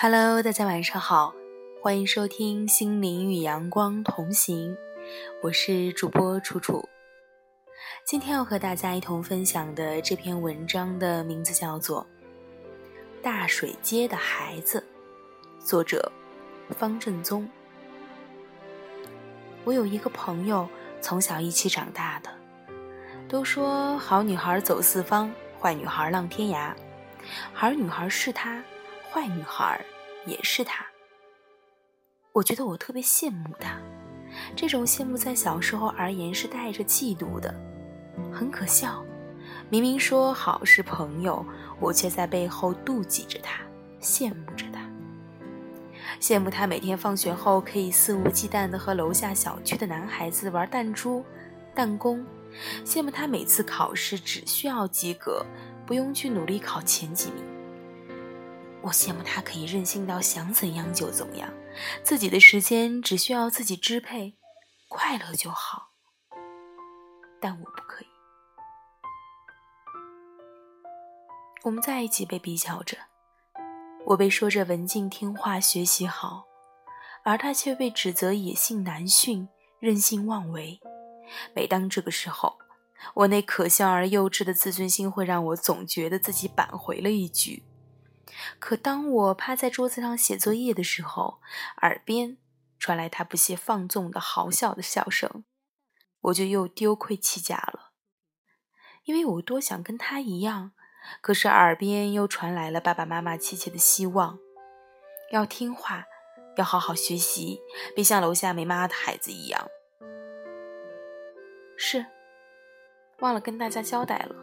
[0.00, 1.34] Hello，大家晚上好，
[1.82, 4.76] 欢迎收听心灵与阳光同行，
[5.42, 6.88] 我是主播楚楚。
[8.04, 12.06] 今天要和大家一同分享的这篇文章的名字叫做
[13.24, 14.86] 《大水街的孩子》，
[15.66, 16.12] 作者
[16.78, 17.50] 方正宗。
[19.64, 20.68] 我有一个朋友，
[21.00, 22.30] 从小一起长大的，
[23.28, 25.28] 都说好女孩走四方，
[25.60, 26.72] 坏女孩浪天涯，
[27.52, 28.62] 好女孩是她。
[29.12, 29.84] 坏女孩
[30.26, 30.84] 也是她。
[32.32, 33.78] 我觉得我特别羡慕她，
[34.54, 37.54] 这种羡慕在小时候而言是带着嫉妒的，
[38.32, 39.04] 很可笑。
[39.70, 41.44] 明明说好是朋友，
[41.80, 43.60] 我却在背后妒忌着她，
[44.00, 44.80] 羡慕着她。
[46.20, 51.24] 羡慕她每天放学后可以肆无忌惮地和楼下小区的男孩子玩弹珠、
[51.74, 52.24] 弹弓；
[52.84, 55.44] 羡慕她每次考试只需要及格，
[55.86, 57.57] 不用去努力考前几名。
[58.88, 61.52] 我羡慕他可以任性到想怎样就怎样，
[62.02, 64.34] 自己的时间只需要自己支配，
[64.88, 65.90] 快乐就好。
[67.38, 68.08] 但我不可以。
[71.64, 72.96] 我们在一起被比较着，
[74.06, 76.46] 我被说着文静听话、学习好，
[77.24, 79.46] 而他却被指责野性难驯、
[79.80, 80.80] 任性妄为。
[81.54, 82.56] 每当这个时候，
[83.12, 87.62] 我那可笑而幼稚的自尊心会让我总觉得自己扳回了一局。
[88.58, 91.40] 可当我趴在桌子上写作业的时候，
[91.82, 92.36] 耳边
[92.78, 95.44] 传来他不屑放纵的嚎笑的笑声，
[96.20, 97.92] 我就又丢盔弃甲了。
[99.04, 100.72] 因为我多想跟他一样，
[101.20, 104.38] 可是耳边又传来了爸爸妈妈切切的希望：
[105.32, 106.04] 要听话，
[106.56, 107.60] 要好好学习，
[107.94, 109.68] 别像楼下没妈的孩子一样。
[111.76, 112.04] 是，
[113.20, 114.34] 忘了跟大家交代了，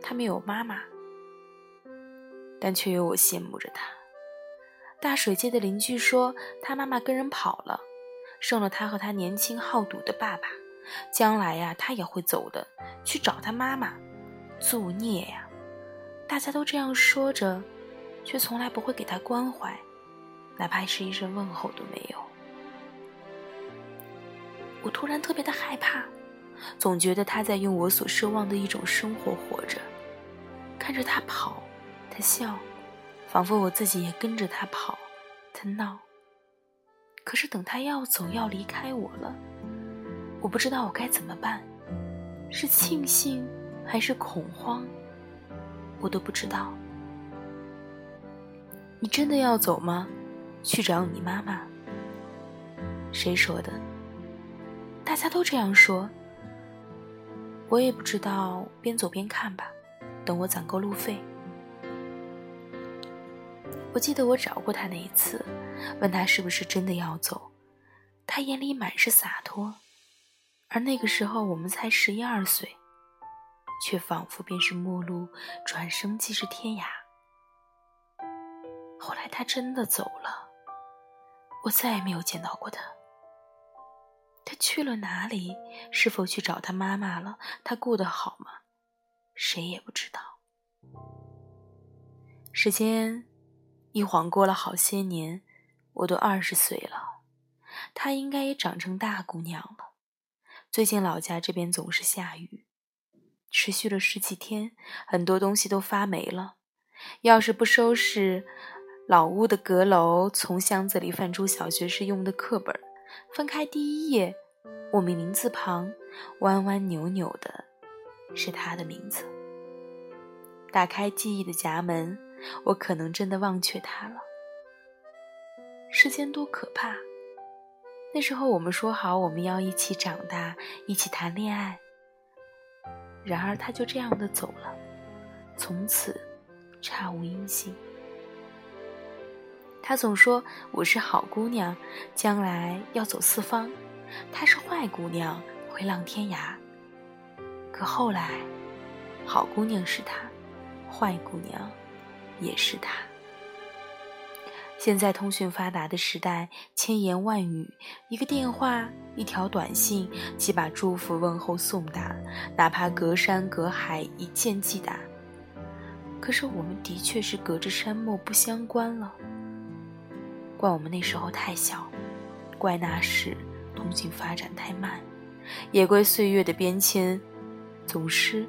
[0.00, 0.80] 他没有妈妈。
[2.60, 3.86] 但却有我羡慕着他。
[5.00, 7.80] 大水街的邻居说，他妈妈跟人跑了，
[8.40, 10.48] 剩了他和他年轻好赌的爸爸。
[11.12, 12.66] 将来呀，他也会走的，
[13.04, 13.94] 去找他妈妈。
[14.58, 15.46] 作孽呀！
[16.26, 17.60] 大家都这样说着，
[18.24, 19.78] 却从来不会给他关怀，
[20.56, 22.18] 哪怕是一声问候都没有。
[24.82, 26.04] 我突然特别的害怕，
[26.78, 29.78] 总觉得他在用我所奢望的一种生活活着，
[30.78, 31.62] 看着他跑。
[32.16, 32.54] 他笑，
[33.28, 34.96] 仿佛我自己也跟着他跑，
[35.52, 35.98] 他闹。
[37.24, 39.36] 可是等他要走要离开我了，
[40.40, 41.62] 我不知道我该怎么办，
[42.48, 43.46] 是庆幸
[43.84, 44.86] 还是恐慌，
[46.00, 46.72] 我都不知道。
[48.98, 50.08] 你真的要走吗？
[50.62, 51.60] 去找你妈妈？
[53.12, 53.70] 谁说的？
[55.04, 56.08] 大家都这样说。
[57.68, 59.70] 我也不知道，边走边看吧，
[60.24, 61.22] 等我攒够路费。
[63.96, 65.42] 我记得我找过他那一次，
[66.02, 67.50] 问他是不是真的要走，
[68.26, 69.74] 他眼里满是洒脱，
[70.68, 72.76] 而那个时候我们才十一二岁，
[73.82, 75.26] 却仿佛便是陌路，
[75.64, 76.84] 转身即是天涯。
[79.00, 80.46] 后来他真的走了，
[81.64, 82.82] 我再也没有见到过他。
[84.44, 85.56] 他去了哪里？
[85.90, 87.38] 是否去找他妈妈了？
[87.64, 88.50] 他过得好吗？
[89.34, 90.20] 谁也不知道。
[92.52, 93.26] 时间。
[93.96, 95.40] 一晃过了好些年，
[95.94, 97.22] 我都二十岁了，
[97.94, 99.94] 她应该也长成大姑娘了。
[100.70, 102.66] 最近老家这边总是下雨，
[103.50, 104.72] 持续了十几天，
[105.06, 106.56] 很多东西都发霉了。
[107.22, 108.46] 要是不收拾，
[109.08, 112.78] 老屋的阁楼从箱子里翻出小学时用的课本，
[113.34, 114.34] 翻开第一页，
[114.92, 115.90] 我们名字旁
[116.40, 117.64] 弯弯扭扭的，
[118.34, 119.24] 是他的名字。
[120.70, 122.25] 打开记忆的夹门。
[122.64, 124.16] 我可能真的忘却他了。
[125.90, 126.94] 世间多可怕！
[128.14, 130.56] 那时候我们说好我们要一起长大，
[130.86, 131.78] 一起谈恋爱。
[133.24, 134.74] 然而他就这样的走了，
[135.56, 136.20] 从此
[136.80, 137.74] 杳无音信。
[139.82, 140.42] 他总说
[140.72, 141.76] 我是好姑娘，
[142.14, 143.68] 将来要走四方；
[144.32, 145.40] 她是坏姑娘，
[145.70, 146.54] 会浪天涯。
[147.72, 148.30] 可后来，
[149.24, 150.28] 好姑娘是他，
[150.90, 151.70] 坏姑娘。
[152.40, 152.96] 也是他。
[154.78, 157.68] 现在通讯发达的时代，千言万语，
[158.08, 158.86] 一个电话，
[159.16, 162.14] 一条短信，即把祝福问候送达，
[162.56, 165.00] 哪怕隔山隔海，一键即达。
[166.20, 169.12] 可是我们的确是隔着山漠不相关了。
[170.58, 171.86] 怪我们那时候太小，
[172.58, 173.36] 怪那时
[173.74, 175.00] 通讯发展太慢，
[175.72, 177.20] 也怪岁月的变迁，
[177.86, 178.46] 总是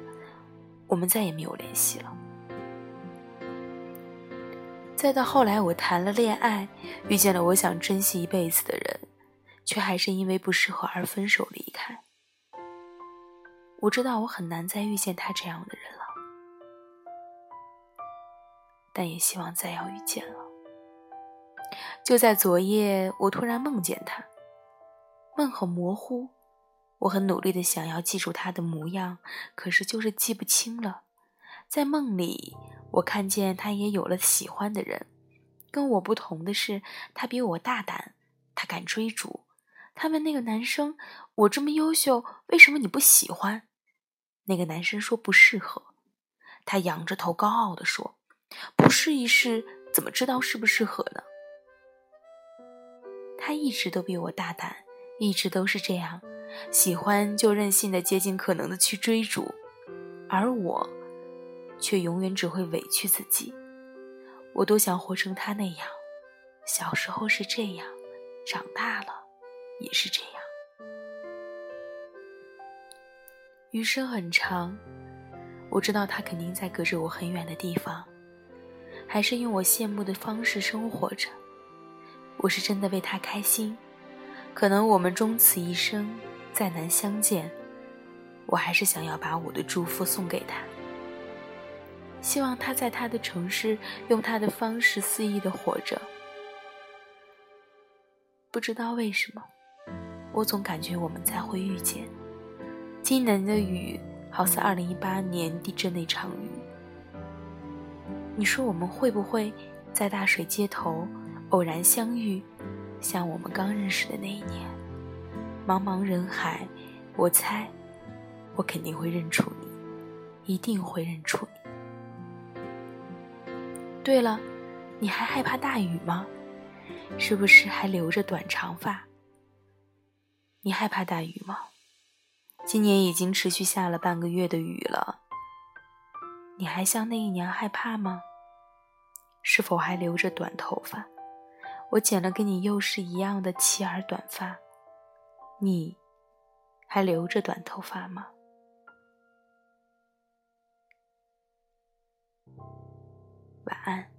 [0.86, 2.17] 我们再也没有联系了。
[4.98, 6.66] 再到后来，我谈了恋爱，
[7.08, 8.98] 遇见了我想珍惜一辈子的人，
[9.64, 12.02] 却还是因为不适合而分手离开。
[13.82, 16.02] 我知道我很难再遇见他这样的人了，
[18.92, 20.40] 但也希望再要遇见了。
[22.04, 24.24] 就在昨夜，我突然梦见他，
[25.36, 26.30] 梦很模糊，
[26.98, 29.18] 我很努力的想要记住他的模样，
[29.54, 31.02] 可是就是记不清了。
[31.68, 32.56] 在梦里，
[32.98, 35.06] 我看见他也有了喜欢的人，
[35.70, 36.82] 跟我不同的是，
[37.14, 38.14] 他比我大胆，
[38.54, 39.44] 他敢追逐。
[39.94, 40.96] 他问那个男生
[41.34, 43.68] ：“我这么优秀，为什么你不喜欢？”
[44.46, 45.82] 那个男生说：“不适合。”
[46.64, 48.18] 他仰着头高傲地说
[48.76, 51.22] ：“不试一试，怎么知道适不适合呢？”
[53.38, 54.76] 他一直都比我大胆，
[55.18, 56.20] 一直都是这样，
[56.70, 59.54] 喜欢就任性的竭尽可能的去追逐，
[60.28, 60.88] 而我，
[61.80, 63.54] 却永远只会委屈自己。
[64.54, 65.86] 我多想活成他那样，
[66.66, 67.86] 小时候是这样，
[68.46, 69.24] 长大了
[69.80, 70.32] 也是这样。
[73.70, 74.76] 余生很长，
[75.70, 78.02] 我知道他肯定在隔着我很远的地方，
[79.06, 81.28] 还是用我羡慕的方式生活着。
[82.38, 83.76] 我是真的为他开心，
[84.54, 86.08] 可能我们终此一生
[86.52, 87.50] 再难相见，
[88.46, 90.56] 我还是想要把我的祝福送给他。
[92.20, 93.78] 希望他在他的城市
[94.08, 96.00] 用他的方式肆意的活着。
[98.50, 99.42] 不知道为什么，
[100.32, 102.08] 我总感觉我们再会遇见。
[103.02, 103.98] 今年的雨
[104.30, 106.50] 好似二零一八年地震那场雨。
[108.36, 109.52] 你说我们会不会
[109.92, 111.06] 在大水街头？
[111.50, 112.42] 偶然相遇，
[113.00, 114.68] 像我们刚认识的那一年，
[115.66, 116.68] 茫茫人海，
[117.16, 117.66] 我猜，
[118.54, 121.57] 我肯定会认出你，一定会认出你。
[124.08, 124.40] 对了，
[125.00, 126.26] 你还害怕大雨吗？
[127.18, 129.04] 是不是还留着短长发？
[130.62, 131.58] 你害怕大雨吗？
[132.64, 135.20] 今年已经持续下了半个月的雨了，
[136.56, 138.22] 你还像那一年害怕吗？
[139.42, 141.04] 是否还留着短头发？
[141.90, 144.56] 我剪了跟你又是一样的齐耳短发，
[145.60, 145.94] 你
[146.86, 148.28] 还留着短头发吗？
[153.68, 154.17] 晚安。